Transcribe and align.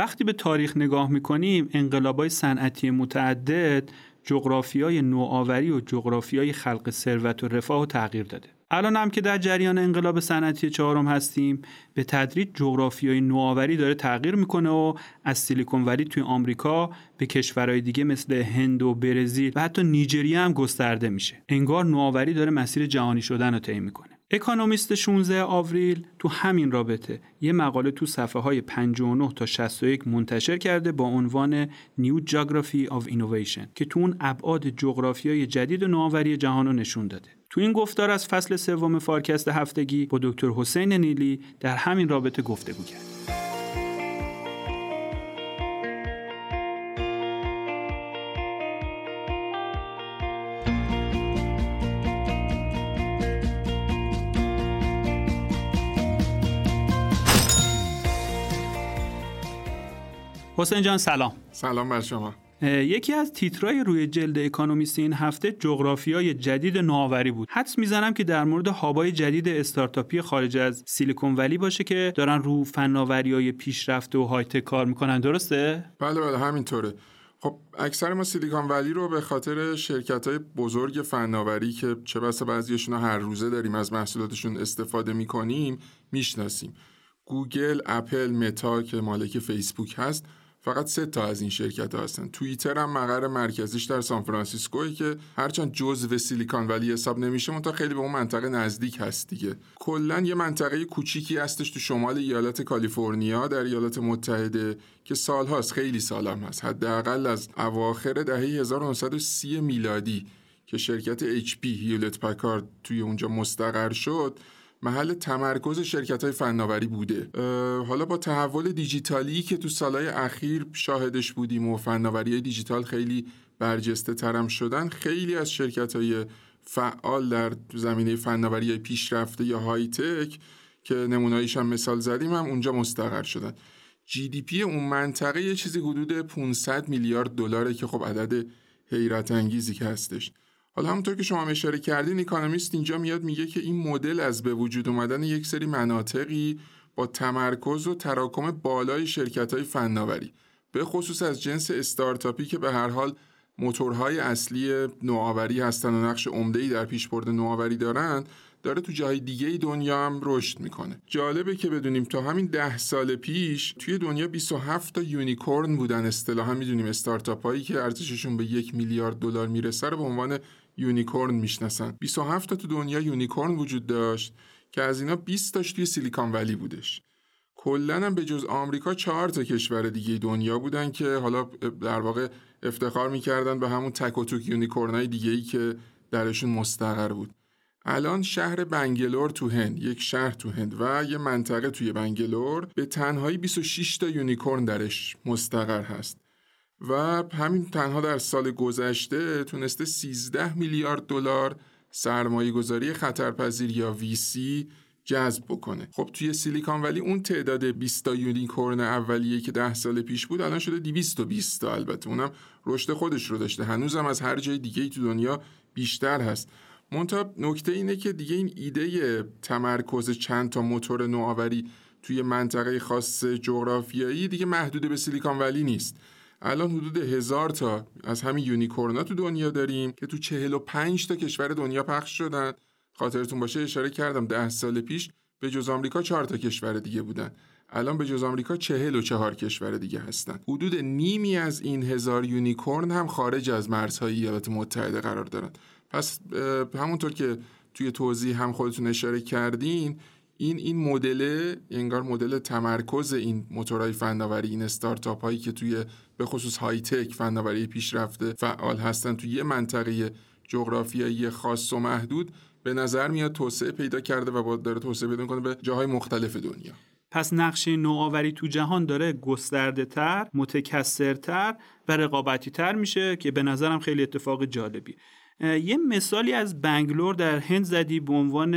وقتی 0.00 0.24
به 0.24 0.32
تاریخ 0.32 0.76
نگاه 0.76 1.10
می‌کنیم 1.10 1.68
انقلابای 1.72 2.28
صنعتی 2.28 2.90
متعدد 2.90 3.90
جغرافیای 4.24 5.02
نوآوری 5.02 5.70
و 5.70 5.80
جغرافیای 5.80 6.52
خلق 6.52 6.90
ثروت 6.90 7.44
و 7.44 7.48
رفاه 7.48 7.82
و 7.82 7.86
تغییر 7.86 8.26
داده. 8.26 8.48
الان 8.70 8.96
هم 8.96 9.10
که 9.10 9.20
در 9.20 9.38
جریان 9.38 9.78
انقلاب 9.78 10.20
صنعتی 10.20 10.70
چهارم 10.70 11.08
هستیم 11.08 11.62
به 11.94 12.04
تدریج 12.04 12.48
جغرافیای 12.54 13.20
نوآوری 13.20 13.76
داره 13.76 13.94
تغییر 13.94 14.34
می‌کنه 14.34 14.70
و 14.70 14.94
از 15.24 15.38
سیلیکون 15.38 15.84
ولی 15.84 16.04
توی 16.04 16.22
آمریکا 16.22 16.90
به 17.18 17.26
کشورهای 17.26 17.80
دیگه 17.80 18.04
مثل 18.04 18.34
هند 18.34 18.82
و 18.82 18.94
برزیل 18.94 19.52
و 19.56 19.60
حتی 19.60 19.82
نیجریه 19.82 20.38
هم 20.38 20.52
گسترده 20.52 21.08
میشه. 21.08 21.42
انگار 21.48 21.84
نوآوری 21.84 22.34
داره 22.34 22.50
مسیر 22.50 22.86
جهانی 22.86 23.22
شدن 23.22 23.54
رو 23.54 23.60
طی 23.60 23.80
می‌کنه. 23.80 24.19
اکانومیست 24.32 24.94
16 24.94 25.42
آوریل 25.42 26.06
تو 26.18 26.28
همین 26.28 26.70
رابطه 26.70 27.20
یه 27.40 27.52
مقاله 27.52 27.90
تو 27.90 28.06
صفحه 28.06 28.42
های 28.42 28.60
59 28.60 29.32
تا 29.36 29.46
61 29.46 30.08
منتشر 30.08 30.58
کرده 30.58 30.92
با 30.92 31.04
عنوان 31.04 31.66
New 32.00 32.30
Geography 32.30 32.88
of 32.88 33.04
Innovation 33.04 33.66
که 33.74 33.84
تو 33.84 34.00
اون 34.00 34.16
ابعاد 34.20 34.68
جغرافیای 34.68 35.46
جدید 35.46 35.82
و 35.82 35.88
نوآوری 35.88 36.36
جهان 36.36 36.66
رو 36.66 36.72
نشون 36.72 37.08
داده. 37.08 37.28
تو 37.50 37.60
این 37.60 37.72
گفتار 37.72 38.10
از 38.10 38.26
فصل 38.26 38.56
سوم 38.56 38.98
فارکست 38.98 39.48
هفتگی 39.48 40.06
با 40.06 40.18
دکتر 40.22 40.48
حسین 40.48 40.92
نیلی 40.92 41.40
در 41.60 41.76
همین 41.76 42.08
رابطه 42.08 42.42
گفتگو 42.42 42.84
کرد. 42.84 43.39
حسین 60.60 60.82
جان 60.82 60.98
سلام. 60.98 61.32
سلام 61.52 61.88
بر 61.88 62.00
شما. 62.00 62.34
یکی 62.62 63.12
از 63.12 63.32
تیترای 63.32 63.84
روی 63.84 64.06
جلد 64.06 64.38
اکانومیست 64.38 64.98
این 64.98 65.12
هفته 65.12 65.52
جغرافیای 65.52 66.34
جدید 66.34 66.78
نوآوری 66.78 67.30
بود. 67.30 67.48
حدس 67.50 67.78
می‌زنم 67.78 68.14
که 68.14 68.24
در 68.24 68.44
مورد 68.44 68.68
هابای 68.68 69.12
جدید 69.12 69.48
استارتاپی 69.48 70.20
خارج 70.20 70.56
از 70.56 70.84
سیلیکون 70.86 71.34
ولی 71.34 71.58
باشه 71.58 71.84
که 71.84 72.12
دارن 72.16 72.42
رو 72.42 72.64
فناوری 72.64 73.32
های 73.32 73.52
پیشرفته 73.52 74.18
و 74.18 74.24
های 74.24 74.44
کار 74.44 74.86
می‌کنن. 74.86 75.20
درسته؟ 75.20 75.84
بله 75.98 76.20
بله 76.20 76.38
همینطوره. 76.38 76.94
خب 77.38 77.58
اکثر 77.78 78.12
ما 78.12 78.24
سیلیکون 78.24 78.68
ولی 78.68 78.92
رو 78.92 79.08
به 79.08 79.20
خاطر 79.20 79.76
شرکت 79.76 80.28
های 80.28 80.38
بزرگ 80.38 80.94
فناوری 80.94 81.72
که 81.72 81.96
چه 82.04 82.20
بسا 82.20 82.44
بعضیشون 82.44 82.94
هر 82.94 83.18
روزه 83.18 83.50
داریم 83.50 83.74
از 83.74 83.92
محصولاتشون 83.92 84.56
استفاده 84.56 85.12
می‌کنیم 85.12 85.78
می‌شناسیم. 86.12 86.74
گوگل، 87.24 87.80
اپل، 87.86 88.30
متا 88.30 88.82
که 88.82 88.96
مالک 88.96 89.38
فیسبوک 89.38 89.94
هست 89.98 90.26
فقط 90.62 90.86
سه 90.86 91.06
تا 91.06 91.26
از 91.26 91.40
این 91.40 91.50
شرکت 91.50 91.94
ها 91.94 92.02
هستن. 92.02 92.28
توییتر 92.28 92.78
هم 92.78 92.90
مقر 92.90 93.26
مرکزیش 93.26 93.84
در 93.84 94.00
سان 94.00 94.22
فرانسیسکوی 94.22 94.94
که 94.94 95.16
هرچند 95.36 95.72
جزو 95.72 96.18
سیلیکان 96.18 96.66
ولی 96.66 96.92
حساب 96.92 97.18
نمیشه 97.18 97.60
تا 97.60 97.72
خیلی 97.72 97.94
به 97.94 98.00
اون 98.00 98.12
منطقه 98.12 98.48
نزدیک 98.48 98.96
هست 99.00 99.28
دیگه. 99.28 99.56
کلا 99.74 100.20
یه 100.20 100.34
منطقه 100.34 100.84
کوچیکی 100.84 101.36
هستش 101.36 101.70
تو 101.70 101.80
شمال 101.80 102.18
ایالت 102.18 102.62
کالیفرنیا 102.62 103.48
در 103.48 103.58
ایالات 103.58 103.98
متحده 103.98 104.76
که 105.04 105.14
سالهاست 105.14 105.72
خیلی 105.72 106.00
سالم 106.00 106.44
هست. 106.44 106.64
حداقل 106.64 107.26
از 107.26 107.48
اواخر 107.56 108.12
دهه 108.12 108.60
1930 108.60 109.60
میلادی 109.60 110.26
که 110.66 110.78
شرکت 110.78 111.40
HP 111.46 111.64
هیولت 111.64 112.18
پکارد 112.18 112.64
توی 112.84 113.00
اونجا 113.00 113.28
مستقر 113.28 113.92
شد 113.92 114.38
محل 114.82 115.14
تمرکز 115.14 115.80
شرکت 115.80 116.24
های 116.24 116.32
فناوری 116.32 116.86
بوده. 116.86 117.30
حالا 117.86 118.04
با 118.04 118.16
تحول 118.16 118.72
دیجیتالی 118.72 119.42
که 119.42 119.56
تو 119.56 119.68
سالهای 119.68 120.06
اخیر 120.06 120.66
شاهدش 120.72 121.32
بودیم 121.32 121.68
و 121.68 121.76
فناوری 121.76 122.40
دیجیتال 122.40 122.82
خیلی 122.82 123.26
برجسته 123.58 124.14
ترم 124.14 124.48
شدن 124.48 124.88
خیلی 124.88 125.36
از 125.36 125.50
شرکت 125.50 125.96
های 125.96 126.24
فعال 126.62 127.28
در 127.28 127.52
زمینه 127.74 128.16
فناوری 128.16 128.78
پیشرفته 128.78 129.44
یا 129.44 129.58
های 129.58 129.88
تک 129.88 130.38
که 130.84 130.94
نموناییش 130.94 131.56
هم 131.56 131.66
مثال 131.66 132.00
زدیم 132.00 132.32
هم 132.32 132.44
اونجا 132.44 132.72
مستقر 132.72 133.22
شدن. 133.22 133.52
پی 134.46 134.62
اون 134.62 134.88
منطقه 134.88 135.42
یه 135.42 135.54
چیزی 135.54 135.80
حدود 135.80 136.12
500 136.12 136.88
میلیارد 136.88 137.34
دلاره 137.34 137.74
که 137.74 137.86
خب 137.86 138.04
عدد 138.04 138.46
حیرت 138.86 139.30
انگیزی 139.30 139.74
که 139.74 139.84
هستش. 139.84 140.32
حالا 140.72 140.90
همونطور 140.90 141.14
که 141.14 141.22
شما 141.22 141.46
اشاره 141.46 141.78
کردین 141.78 142.20
اکانومیست 142.20 142.74
اینجا 142.74 142.98
میاد 142.98 143.22
میگه 143.22 143.46
که 143.46 143.60
این 143.60 143.88
مدل 143.88 144.20
از 144.20 144.42
به 144.42 144.54
وجود 144.54 144.88
اومدن 144.88 145.22
یک 145.22 145.46
سری 145.46 145.66
مناطقی 145.66 146.60
با 146.94 147.06
تمرکز 147.06 147.86
و 147.86 147.94
تراکم 147.94 148.50
بالای 148.50 149.06
شرکت 149.06 149.54
های 149.54 149.62
فناوری 149.62 150.32
به 150.72 150.84
خصوص 150.84 151.22
از 151.22 151.42
جنس 151.42 151.70
استارتاپی 151.70 152.44
که 152.44 152.58
به 152.58 152.72
هر 152.72 152.88
حال 152.88 153.14
موتورهای 153.58 154.18
اصلی 154.18 154.86
نوآوری 155.02 155.60
هستن 155.60 155.94
و 155.94 156.04
نقش 156.04 156.26
عمده‌ای 156.26 156.68
در 156.68 156.84
پیشبرد 156.84 157.28
نوآوری 157.28 157.76
دارند 157.76 158.28
داره 158.62 158.80
تو 158.80 158.92
جای 158.92 159.20
دیگه 159.20 159.48
دنیا 159.48 160.06
هم 160.06 160.20
رشد 160.22 160.60
می‌کنه. 160.60 161.00
جالبه 161.06 161.56
که 161.56 161.68
بدونیم 161.70 162.04
تا 162.04 162.22
همین 162.22 162.46
ده 162.46 162.78
سال 162.78 163.16
پیش 163.16 163.74
توی 163.78 163.98
دنیا 163.98 164.28
27 164.28 164.94
تا 164.94 165.02
unicorn 165.02 165.76
بودن 165.76 166.06
اصطلاحا 166.06 166.54
می‌دونیم 166.54 166.86
استارتاپ 166.86 167.42
هایی 167.42 167.62
که 167.62 167.82
ارزششون 167.82 168.36
به 168.36 168.44
یک 168.44 168.74
میلیارد 168.74 169.18
دلار 169.18 169.48
می‌رسه 169.48 169.88
رو 169.88 169.96
به 169.96 170.02
عنوان 170.02 170.38
unicorn 170.80 171.34
می‌شناسن. 171.34 171.96
27 172.00 172.48
تا 172.48 172.56
تو 172.56 172.68
دنیا 172.68 173.00
unicorn 173.00 173.54
وجود 173.56 173.86
داشت 173.86 174.34
که 174.72 174.82
از 174.82 175.00
اینا 175.00 175.16
20 175.16 175.54
تاش 175.54 175.72
توی 175.72 175.86
سیلیکان 175.86 176.32
ولی 176.32 176.56
بودش. 176.56 177.02
کلا 177.54 177.96
هم 177.96 178.14
به 178.14 178.24
جز 178.24 178.44
آمریکا 178.44 178.94
چهار 178.94 179.28
تا 179.28 179.44
کشور 179.44 179.88
دیگه 179.88 180.18
دنیا 180.18 180.58
بودن 180.58 180.90
که 180.90 181.16
حالا 181.16 181.42
در 181.80 182.00
واقع 182.00 182.28
افتخار 182.62 183.10
می‌کردن 183.10 183.58
به 183.58 183.68
همون 183.68 183.90
تک 183.90 184.18
و 184.18 184.24
توک 184.24 184.48
unicorn 184.48 184.99
ای 184.99 185.06
دیگه 185.06 185.30
ای 185.30 185.42
که 185.42 185.76
درشون 186.10 186.50
مستقر 186.50 187.08
بود. 187.12 187.34
الان 187.84 188.22
شهر 188.22 188.64
بنگلور 188.64 189.30
تو 189.30 189.48
هند 189.48 189.82
یک 189.82 190.00
شهر 190.00 190.30
تو 190.30 190.50
هند 190.50 190.80
و 190.80 191.04
یه 191.04 191.18
منطقه 191.18 191.70
توی 191.70 191.92
بنگلور 191.92 192.68
به 192.74 192.86
تنهایی 192.86 193.38
26 193.38 193.98
تا 193.98 194.08
unicorn 194.08 194.64
درش 194.64 195.16
مستقر 195.26 195.82
هست. 195.82 196.18
و 196.88 197.22
همین 197.32 197.70
تنها 197.70 198.00
در 198.00 198.18
سال 198.18 198.50
گذشته 198.50 199.44
تونسته 199.44 199.84
13 199.84 200.54
میلیارد 200.54 201.06
دلار 201.06 201.56
سرمایه 201.90 202.50
گذاری 202.50 202.92
خطرپذیر 202.92 203.76
یا 203.76 203.92
ویسی 203.92 204.68
جذب 205.04 205.44
بکنه. 205.48 205.88
خب 205.92 206.10
توی 206.12 206.32
سیلیکان 206.32 206.82
ولی 206.82 207.00
اون 207.00 207.22
تعداد 207.22 207.64
20 207.64 208.04
تا 208.04 208.14
یونیکورن 208.14 208.80
اولیه 208.80 209.40
که 209.40 209.52
10 209.52 209.74
سال 209.74 210.02
پیش 210.02 210.26
بود 210.26 210.40
الان 210.40 210.58
شده 210.58 210.78
220 210.78 211.60
تا 211.60 211.74
البته. 211.74 212.08
اونم 212.08 212.30
رشد 212.66 212.92
خودش 212.92 213.30
رو 213.30 213.38
داشته. 213.38 213.64
هنوزم 213.64 214.06
از 214.06 214.20
هر 214.20 214.36
جای 214.36 214.58
دیگه 214.58 214.88
تو 214.88 215.02
دنیا 215.02 215.42
بیشتر 215.74 216.20
هست. 216.20 216.48
منتها 216.92 217.34
نکته 217.38 217.72
اینه 217.72 217.96
که 217.96 218.12
دیگه 218.12 218.36
این 218.36 218.52
ایده 218.56 219.22
تمرکز 219.42 220.10
چند 220.10 220.50
تا 220.50 220.62
موتور 220.62 221.06
نوآوری 221.06 221.70
توی 222.02 222.22
منطقه 222.22 222.78
خاص 222.78 223.24
جغرافیایی 223.24 224.28
دیگه 224.28 224.46
محدود 224.46 224.88
به 224.88 224.96
سیلیکان 224.96 225.38
ولی 225.38 225.64
نیست. 225.64 225.96
الان 226.42 226.70
حدود 226.70 226.96
هزار 226.96 227.50
تا 227.50 227.86
از 228.04 228.22
همین 228.22 228.44
یونیکورنا 228.44 229.02
تو 229.02 229.14
دنیا 229.14 229.50
داریم 229.50 229.92
که 229.92 230.06
تو 230.06 230.18
چهل 230.18 230.54
و 230.54 230.58
پنج 230.58 231.06
تا 231.06 231.16
کشور 231.16 231.48
دنیا 231.48 231.82
پخش 231.82 232.18
شدن. 232.18 232.52
خاطرتون 232.92 233.40
باشه 233.40 233.60
اشاره 233.60 233.90
کردم 233.90 234.26
ده 234.26 234.48
سال 234.48 234.80
پیش 234.80 235.10
به 235.40 235.50
جز 235.50 235.68
آمریکا 235.68 236.02
چهار 236.02 236.24
تا 236.24 236.36
کشور 236.36 236.78
دیگه 236.78 237.02
بودن. 237.02 237.30
الان 237.70 237.98
به 237.98 238.06
جز 238.06 238.22
آمریکا 238.22 238.56
چهل 238.56 238.94
و 238.94 239.02
چهار 239.02 239.34
کشور 239.34 239.76
دیگه 239.76 239.98
هستن. 239.98 240.40
حدود 240.48 240.76
نیمی 240.76 241.36
از 241.36 241.60
این 241.60 241.82
هزار 241.82 242.24
یونیکورن 242.24 242.90
هم 242.90 243.06
خارج 243.06 243.50
از 243.50 243.70
مرزهای 243.70 244.14
ایالات 244.14 244.48
متحده 244.48 245.00
قرار 245.00 245.24
دارن. 245.24 245.50
پس 245.90 246.20
همونطور 246.74 247.12
که 247.12 247.38
توی 247.74 247.92
توضیح 247.92 248.42
هم 248.42 248.52
خودتون 248.52 248.86
اشاره 248.86 249.20
کردین 249.20 249.98
این 250.36 250.58
این 250.58 250.76
مدل 250.76 251.54
انگار 251.70 252.02
مدل 252.02 252.38
تمرکز 252.38 253.12
این 253.12 253.46
موتورهای 253.50 253.92
فناوری 253.92 254.48
این 254.48 254.62
استارتاپ 254.62 255.22
هایی 255.22 255.38
که 255.38 255.52
توی 255.52 255.84
به 256.20 256.26
خصوص 256.26 256.56
های 256.56 256.80
تک 256.80 257.14
فناوری 257.14 257.66
پیشرفته 257.66 258.34
فعال 258.38 258.76
هستن 258.76 259.16
توی 259.16 259.30
یه 259.30 259.42
منطقه 259.42 260.12
جغرافیایی 260.48 261.30
خاص 261.30 261.72
و 261.72 261.78
محدود 261.78 262.30
به 262.62 262.74
نظر 262.74 263.08
میاد 263.08 263.32
توسعه 263.32 263.72
پیدا 263.72 264.00
کرده 264.00 264.30
و 264.30 264.42
با 264.42 264.56
داره 264.56 264.80
توسعه 264.80 265.08
پیدا 265.08 265.26
کنه 265.26 265.40
به 265.40 265.56
جاهای 265.62 265.86
مختلف 265.86 266.36
دنیا 266.36 266.72
پس 267.10 267.32
نقشه 267.32 267.76
نوآوری 267.76 268.32
تو 268.32 268.46
جهان 268.46 268.86
داره 268.86 269.12
گسترده 269.12 269.84
تر، 269.84 270.28
متکثرتر 270.34 271.54
و 271.88 271.96
رقابتی 271.96 272.50
تر 272.50 272.74
میشه 272.74 273.16
که 273.16 273.30
به 273.30 273.42
نظرم 273.42 273.78
خیلی 273.78 274.02
اتفاق 274.02 274.44
جالبی. 274.44 274.96
یه 275.40 275.76
مثالی 275.76 276.32
از 276.32 276.60
بنگلور 276.60 277.14
در 277.14 277.38
هند 277.38 277.64
زدی 277.64 278.00
به 278.00 278.12
عنوان 278.12 278.54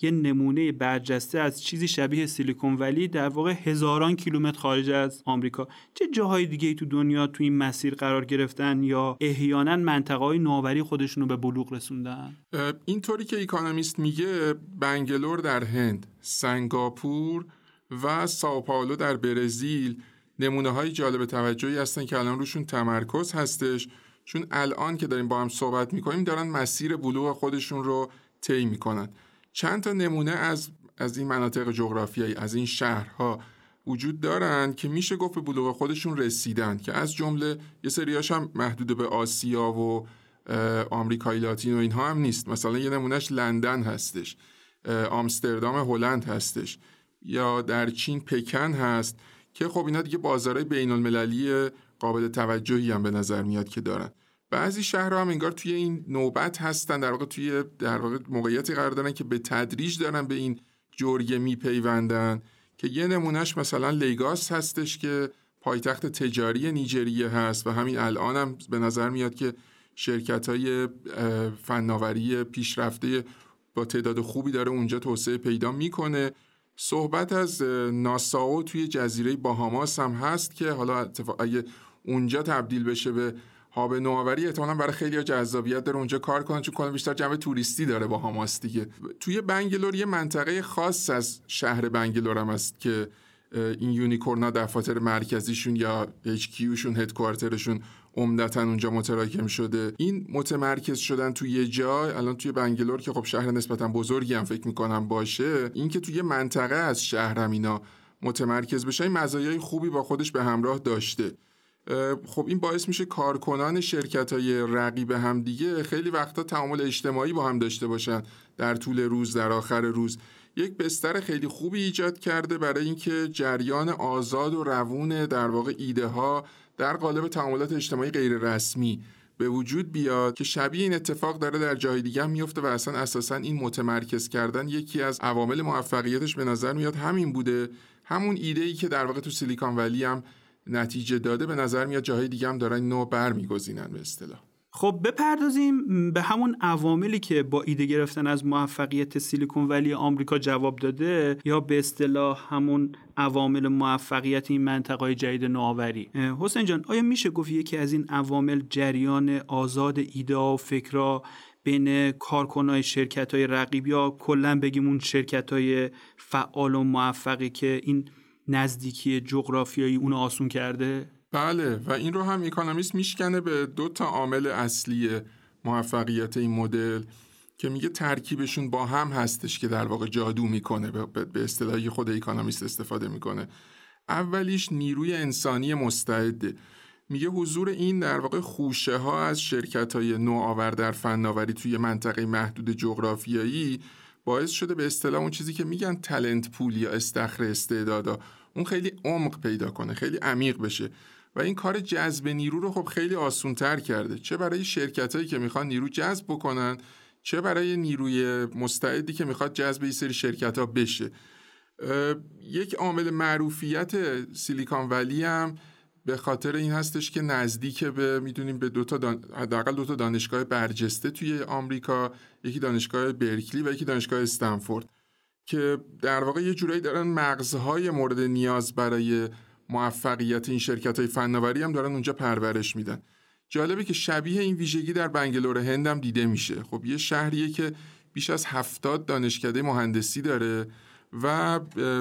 یه 0.00 0.10
نمونه 0.10 0.72
برجسته 0.72 1.38
از 1.38 1.62
چیزی 1.62 1.88
شبیه 1.88 2.26
سیلیکون 2.26 2.74
ولی 2.74 3.08
در 3.08 3.28
واقع 3.28 3.52
هزاران 3.52 4.16
کیلومتر 4.16 4.58
خارج 4.58 4.90
از 4.90 5.22
آمریکا. 5.26 5.68
چه 5.94 6.04
جاهای 6.12 6.46
دیگه 6.46 6.74
تو 6.74 6.86
دنیا 6.86 7.26
تو 7.26 7.42
این 7.42 7.56
مسیر 7.56 7.94
قرار 7.94 8.24
گرفتن 8.24 8.82
یا 8.82 9.16
احیانا 9.20 9.76
منطقه 9.76 10.18
های 10.24 10.38
نوآوری 10.38 10.82
خودشون 10.82 11.22
رو 11.22 11.26
به 11.26 11.36
بلوغ 11.36 11.72
رسوندن؟ 11.72 12.36
اینطوری 12.84 13.24
که 13.24 13.42
اکانومیست 13.42 13.98
میگه 13.98 14.54
بنگلور 14.80 15.38
در 15.38 15.64
هند 15.64 16.06
سنگاپور 16.20 17.44
و 18.04 18.26
ساوپائولو 18.26 18.96
در 18.96 19.16
برزیل 19.16 20.02
نمونه 20.38 20.70
های 20.70 20.92
جالب 20.92 21.24
توجهی 21.24 21.78
هستن 21.78 22.04
که 22.04 22.18
الان 22.18 22.38
روشون 22.38 22.64
تمرکز 22.64 23.32
هستش. 23.32 23.88
چون 24.24 24.46
الان 24.50 24.96
که 24.96 25.06
داریم 25.06 25.28
با 25.28 25.40
هم 25.40 25.48
صحبت 25.48 25.92
می‌کنیم 25.92 26.24
دارن 26.24 26.46
مسیر 26.48 26.96
بلوغ 26.96 27.36
خودشون 27.36 27.84
رو 27.84 28.10
طی 28.40 28.64
می‌کنن. 28.64 29.08
چند 29.52 29.82
تا 29.82 29.92
نمونه 29.92 30.30
از 30.30 30.68
از 30.98 31.18
این 31.18 31.28
مناطق 31.28 31.70
جغرافیایی 31.70 32.34
از 32.34 32.54
این 32.54 32.66
شهرها 32.66 33.40
وجود 33.86 34.20
دارن 34.20 34.72
که 34.72 34.88
میشه 34.88 35.16
گفت 35.16 35.34
به 35.34 35.40
بلوغ 35.40 35.76
خودشون 35.76 36.16
رسیدن 36.16 36.78
که 36.78 36.92
از 36.92 37.14
جمله 37.14 37.58
یه 37.84 37.90
سریاش 37.90 38.30
هم 38.30 38.50
محدود 38.54 38.96
به 38.96 39.06
آسیا 39.06 39.72
و 39.72 40.06
آمریکای 40.90 41.38
لاتین 41.38 41.74
و 41.74 41.78
اینها 41.78 42.10
هم 42.10 42.18
نیست. 42.18 42.48
مثلا 42.48 42.78
یه 42.78 42.90
نمونهش 42.90 43.32
لندن 43.32 43.82
هستش 43.82 44.36
آمستردام 45.10 45.90
هلند 45.90 46.24
هستش 46.24 46.78
یا 47.22 47.62
در 47.62 47.90
چین 47.90 48.20
پکن 48.20 48.72
هست 48.72 49.18
که 49.54 49.68
خب 49.68 49.86
اینا 49.86 50.02
دیگه 50.02 50.18
بازارهای 50.18 50.64
بین 50.64 50.90
المللی 50.90 51.70
قابل 52.04 52.28
توجهی 52.28 52.90
هم 52.90 53.02
به 53.02 53.10
نظر 53.10 53.42
میاد 53.42 53.68
که 53.68 53.80
دارن. 53.80 54.10
بعضی 54.50 54.82
شهرها 54.82 55.20
هم 55.20 55.28
انگار 55.28 55.52
توی 55.52 55.72
این 55.72 56.04
نوبت 56.08 56.60
هستن 56.60 57.00
در 57.00 57.10
واقع 57.10 57.24
توی 57.24 57.64
در 57.78 57.98
واقع 57.98 58.18
موقعیتی 58.28 58.74
قرار 58.74 58.90
دارن 58.90 59.12
که 59.12 59.24
به 59.24 59.38
تدریج 59.38 59.98
دارن 59.98 60.26
به 60.26 60.34
این 60.34 60.60
جرگه 60.96 61.38
میپیوندن 61.38 62.42
که 62.78 62.88
یه 62.88 63.06
نمونهش 63.06 63.56
مثلا 63.56 63.90
لیگاس 63.90 64.52
هستش 64.52 64.98
که 64.98 65.30
پایتخت 65.60 66.06
تجاری 66.06 66.72
نیجریه 66.72 67.28
هست 67.28 67.66
و 67.66 67.70
همین 67.70 67.98
الان 67.98 68.36
هم 68.36 68.58
به 68.70 68.78
نظر 68.78 69.10
میاد 69.10 69.34
که 69.34 69.54
شرکت 69.94 70.48
های 70.48 70.88
فناوری 71.62 72.44
پیشرفته 72.44 73.24
با 73.74 73.84
تعداد 73.84 74.20
خوبی 74.20 74.50
داره 74.50 74.70
اونجا 74.70 74.98
توسعه 74.98 75.38
پیدا 75.38 75.72
می‌کنه. 75.72 76.30
صحبت 76.76 77.32
از 77.32 77.62
ناساو 77.92 78.62
توی 78.62 78.88
جزیره 78.88 79.36
باهاماس 79.36 79.98
هم 79.98 80.12
هست 80.12 80.54
که 80.54 80.70
حالا 80.70 81.00
اتفاق 81.00 81.40
اگه 81.40 81.64
اونجا 82.04 82.42
تبدیل 82.42 82.84
بشه 82.84 83.12
به 83.12 83.34
هاب 83.72 83.94
نوآوری 83.94 84.46
احتمالاً 84.46 84.74
برای 84.74 84.92
خیلی 84.92 85.22
جذابیت 85.22 85.84
داره 85.84 85.98
اونجا 85.98 86.18
کار 86.18 86.42
کنن 86.42 86.60
چون 86.60 86.74
کلا 86.74 86.90
بیشتر 86.90 87.14
جنبه 87.14 87.36
توریستی 87.36 87.86
داره 87.86 88.06
با 88.06 88.18
هاماس 88.18 88.60
دیگه. 88.60 88.86
توی 89.20 89.40
بنگلور 89.40 89.94
یه 89.94 90.04
منطقه 90.04 90.62
خاص 90.62 91.10
از 91.10 91.40
شهر 91.46 91.88
بنگلور 91.88 92.38
هم 92.38 92.48
است 92.48 92.80
که 92.80 93.08
این 93.54 93.90
یونیکورنا 93.90 94.50
دفاتر 94.50 94.98
مرکزیشون 94.98 95.76
یا 95.76 96.06
کیوشون 96.52 96.96
هدکوارترشون 96.96 97.80
عمدتا 98.16 98.62
اونجا 98.62 98.90
متراکم 98.90 99.46
شده. 99.46 99.92
این 99.96 100.26
متمرکز 100.32 100.98
شدن 100.98 101.32
توی 101.32 101.50
یه 101.50 101.66
جای 101.66 102.12
الان 102.12 102.36
توی 102.36 102.52
بنگلور 102.52 103.00
که 103.00 103.12
خب 103.12 103.24
شهر 103.24 103.50
نسبتا 103.50 103.88
بزرگی 103.88 104.34
هم 104.34 104.44
فکر 104.44 104.66
می‌کنم 104.66 105.08
باشه 105.08 105.70
اینکه 105.74 106.00
توی 106.00 106.22
منطقه 106.22 106.74
از 106.74 107.04
شهرم 107.04 107.50
اینا 107.50 107.82
متمرکز 108.22 108.86
بشه 108.86 109.04
این 109.04 109.12
مزایای 109.12 109.58
خوبی 109.58 109.90
با 109.90 110.02
خودش 110.02 110.32
به 110.32 110.44
همراه 110.44 110.78
داشته. 110.78 111.32
خب 112.26 112.44
این 112.48 112.58
باعث 112.58 112.88
میشه 112.88 113.04
کارکنان 113.04 113.80
شرکت 113.80 114.32
های 114.32 114.60
رقیب 114.60 115.10
هم 115.10 115.42
دیگه 115.42 115.82
خیلی 115.82 116.10
وقتا 116.10 116.42
تعامل 116.42 116.80
اجتماعی 116.80 117.32
با 117.32 117.48
هم 117.48 117.58
داشته 117.58 117.86
باشن 117.86 118.22
در 118.56 118.74
طول 118.74 119.00
روز 119.00 119.36
در 119.36 119.52
آخر 119.52 119.80
روز. 119.80 120.18
یک 120.56 120.76
بستر 120.76 121.20
خیلی 121.20 121.48
خوبی 121.48 121.82
ایجاد 121.82 122.18
کرده 122.18 122.58
برای 122.58 122.84
اینکه 122.84 123.28
جریان 123.28 123.88
آزاد 123.88 124.54
و 124.54 124.64
روون 124.64 125.26
در 125.26 125.48
واقع 125.48 125.74
ایده 125.78 126.06
ها 126.06 126.44
در 126.76 126.96
قالب 126.96 127.28
تعاملات 127.28 127.72
اجتماعی 127.72 128.10
غیر 128.10 128.38
رسمی 128.38 129.04
به 129.38 129.48
وجود 129.48 129.92
بیاد 129.92 130.34
که 130.34 130.44
شبیه 130.44 130.82
این 130.82 130.94
اتفاق 130.94 131.38
داره 131.38 131.58
در 131.58 131.74
جای 131.74 132.02
دیگه 132.02 132.22
هم 132.22 132.30
میفته 132.30 132.60
و 132.60 132.66
اصلا 132.66 132.98
اساسا 132.98 133.36
این 133.36 133.56
متمرکز 133.56 134.28
کردن 134.28 134.68
یکی 134.68 135.02
از 135.02 135.20
عوامل 135.20 135.62
موفقیتش 135.62 136.34
به 136.34 136.44
نظر 136.44 136.72
میاد 136.72 136.94
همین 136.94 137.32
بوده. 137.32 137.68
همون 138.04 138.36
ایده 138.36 138.60
ای 138.60 138.74
که 138.74 138.88
در 138.88 139.06
واقع 139.06 139.20
تو 139.20 139.30
سیلیکان 139.30 139.76
ولی 139.76 140.04
هم 140.04 140.22
نتیجه 140.66 141.18
داده 141.18 141.46
به 141.46 141.54
نظر 141.54 141.86
میاد 141.86 142.02
جاهای 142.02 142.28
دیگه 142.28 142.48
هم 142.48 142.58
دارن 142.58 142.88
نو 142.88 143.04
برمیگزینن 143.04 143.88
به 143.92 144.00
اصطلاح. 144.00 144.38
خب 144.76 145.00
بپردازیم 145.04 146.12
به 146.12 146.22
همون 146.22 146.56
عواملی 146.60 147.18
که 147.18 147.42
با 147.42 147.62
ایده 147.62 147.86
گرفتن 147.86 148.26
از 148.26 148.46
موفقیت 148.46 149.18
سیلیکون 149.18 149.68
ولی 149.68 149.94
آمریکا 149.94 150.38
جواب 150.38 150.78
داده 150.78 151.38
یا 151.44 151.60
به 151.60 151.78
اصطلاح 151.78 152.54
همون 152.54 152.92
عوامل 153.16 153.68
موفقیت 153.68 154.50
این 154.50 154.64
منطقه 154.64 155.14
جدید 155.14 155.44
نوآوری. 155.44 156.10
حسین 156.40 156.64
جان 156.64 156.84
آیا 156.88 157.02
میشه 157.02 157.30
گفت 157.30 157.50
یکی 157.50 157.76
از 157.76 157.92
این 157.92 158.04
عوامل 158.08 158.62
جریان 158.70 159.40
آزاد 159.46 159.98
ایده 159.98 160.36
و 160.36 160.56
فکرها 160.56 161.22
بین 161.62 162.12
کارکنای 162.12 162.82
شرکت 162.82 163.34
های 163.34 163.46
رقیب 163.46 163.86
یا 163.86 164.10
کلا 164.10 164.60
بگیم 164.60 164.86
اون 164.86 164.98
شرکت 164.98 165.52
های 165.52 165.90
فعال 166.16 166.74
و 166.74 166.82
موفقی 166.82 167.50
که 167.50 167.80
این 167.84 168.08
نزدیکی 168.48 169.20
جغرافیایی 169.20 169.96
اون 169.96 170.12
آسون 170.12 170.48
کرده؟ 170.48 171.10
بله 171.32 171.76
و 171.76 171.92
این 171.92 172.12
رو 172.12 172.22
هم 172.22 172.42
اکانومیست 172.42 172.94
میشکنه 172.94 173.40
به 173.40 173.66
دو 173.66 173.88
تا 173.88 174.04
عامل 174.04 174.46
اصلی 174.46 175.20
موفقیت 175.64 176.36
این 176.36 176.50
مدل 176.50 177.02
که 177.58 177.68
میگه 177.68 177.88
ترکیبشون 177.88 178.70
با 178.70 178.86
هم 178.86 179.08
هستش 179.08 179.58
که 179.58 179.68
در 179.68 179.86
واقع 179.86 180.06
جادو 180.06 180.44
می‌کنه 180.44 180.90
به 181.32 181.44
اصطلاحی 181.44 181.88
خود 181.88 182.10
اکانومیست 182.10 182.62
استفاده 182.62 183.08
می‌کنه. 183.08 183.48
اولیش 184.08 184.72
نیروی 184.72 185.14
انسانی 185.14 185.74
مستعده. 185.74 186.54
میگه 187.08 187.28
حضور 187.28 187.68
این 187.68 188.00
در 188.00 188.20
واقع 188.20 188.40
خوشه 188.40 188.96
ها 188.96 189.26
از 189.26 189.40
شرکت 189.40 189.96
های 189.96 190.18
نوآور 190.18 190.70
در 190.70 190.92
فناوری 190.92 191.52
توی 191.52 191.76
منطقه 191.76 192.26
محدود 192.26 192.70
جغرافیایی 192.70 193.80
باعث 194.24 194.50
شده 194.50 194.74
به 194.74 194.86
اصطلاح 194.86 195.20
اون 195.20 195.30
چیزی 195.30 195.52
که 195.52 195.64
میگن 195.64 195.94
تلنت 195.94 196.50
پول 196.50 196.76
یا 196.76 196.90
استخر 196.90 197.44
استعدادا 197.44 198.18
اون 198.54 198.64
خیلی 198.64 198.92
عمق 199.04 199.40
پیدا 199.40 199.70
کنه 199.70 199.94
خیلی 199.94 200.16
عمیق 200.16 200.58
بشه. 200.58 200.90
و 201.36 201.40
این 201.40 201.54
کار 201.54 201.80
جذب 201.80 202.28
نیرو 202.28 202.60
رو 202.60 202.72
خب 202.72 202.84
خیلی 202.84 203.14
آسونتر 203.14 203.80
کرده. 203.80 204.18
چه 204.18 204.36
برای 204.36 204.64
شرکت 204.64 205.14
هایی 205.14 205.28
که 205.28 205.38
می‌خوان 205.38 205.66
نیرو 205.66 205.88
جذب 205.88 206.24
بکنن 206.28 206.78
چه 207.22 207.40
برای 207.40 207.76
نیروی 207.76 208.46
مستعدی 208.54 209.12
که 209.12 209.24
می‌خواد 209.24 209.52
جذب 209.52 209.82
این 209.82 209.92
سری 209.92 210.14
شرکت 210.14 210.58
ها 210.58 210.66
بشه 210.66 211.10
یک 212.42 212.74
عامل 212.74 213.10
معروفیت 213.10 213.92
سیلیکان 214.34 214.88
ولی 214.88 215.24
هم 215.24 215.54
به 216.04 216.16
خاطر 216.16 216.56
این 216.56 216.72
هستش 216.72 217.10
که 217.10 217.22
نزدیک 217.22 217.84
به 217.84 218.20
می‌دونیم 218.20 218.58
به 218.58 218.68
دو 218.68 218.84
تا 218.84 218.98
دان... 218.98 219.16
دو 219.76 219.84
تا 219.84 219.94
دانشگاه 219.94 220.44
برجسته 220.44 221.10
توی 221.10 221.42
آمریکا 221.42 222.12
یکی 222.44 222.58
دانشگاه 222.58 223.12
برکلی 223.12 223.62
و 223.62 223.72
یکی 223.72 223.84
دانشگاه 223.84 224.22
استنفورد 224.22 224.88
که 225.46 225.78
در 226.02 226.24
واقع 226.24 226.40
یه 226.40 226.54
جورایی 226.54 226.80
دارن 226.80 227.06
مغزهای 227.06 227.90
مورد 227.90 228.20
نیاز 228.20 228.74
برای 228.74 229.28
موفقیت 229.68 230.48
این 230.48 230.58
شرکت 230.58 230.98
های 230.98 231.08
فناوری 231.08 231.62
هم 231.62 231.72
دارن 231.72 231.92
اونجا 231.92 232.12
پرورش 232.12 232.76
میدن. 232.76 233.02
جالبه 233.48 233.84
که 233.84 233.92
شبیه 233.92 234.42
این 234.42 234.56
ویژگی 234.56 234.92
در 234.92 235.08
بنگلور 235.08 235.58
هند 235.58 235.86
هم 235.86 236.00
دیده 236.00 236.26
میشه. 236.26 236.62
خب 236.62 236.84
یه 236.84 236.96
شهریه 236.96 237.48
که 237.48 237.72
بیش 238.12 238.30
از 238.30 238.46
هفتاد 238.46 239.06
دانشکده 239.06 239.62
مهندسی 239.62 240.22
داره 240.22 240.66
و 241.22 241.58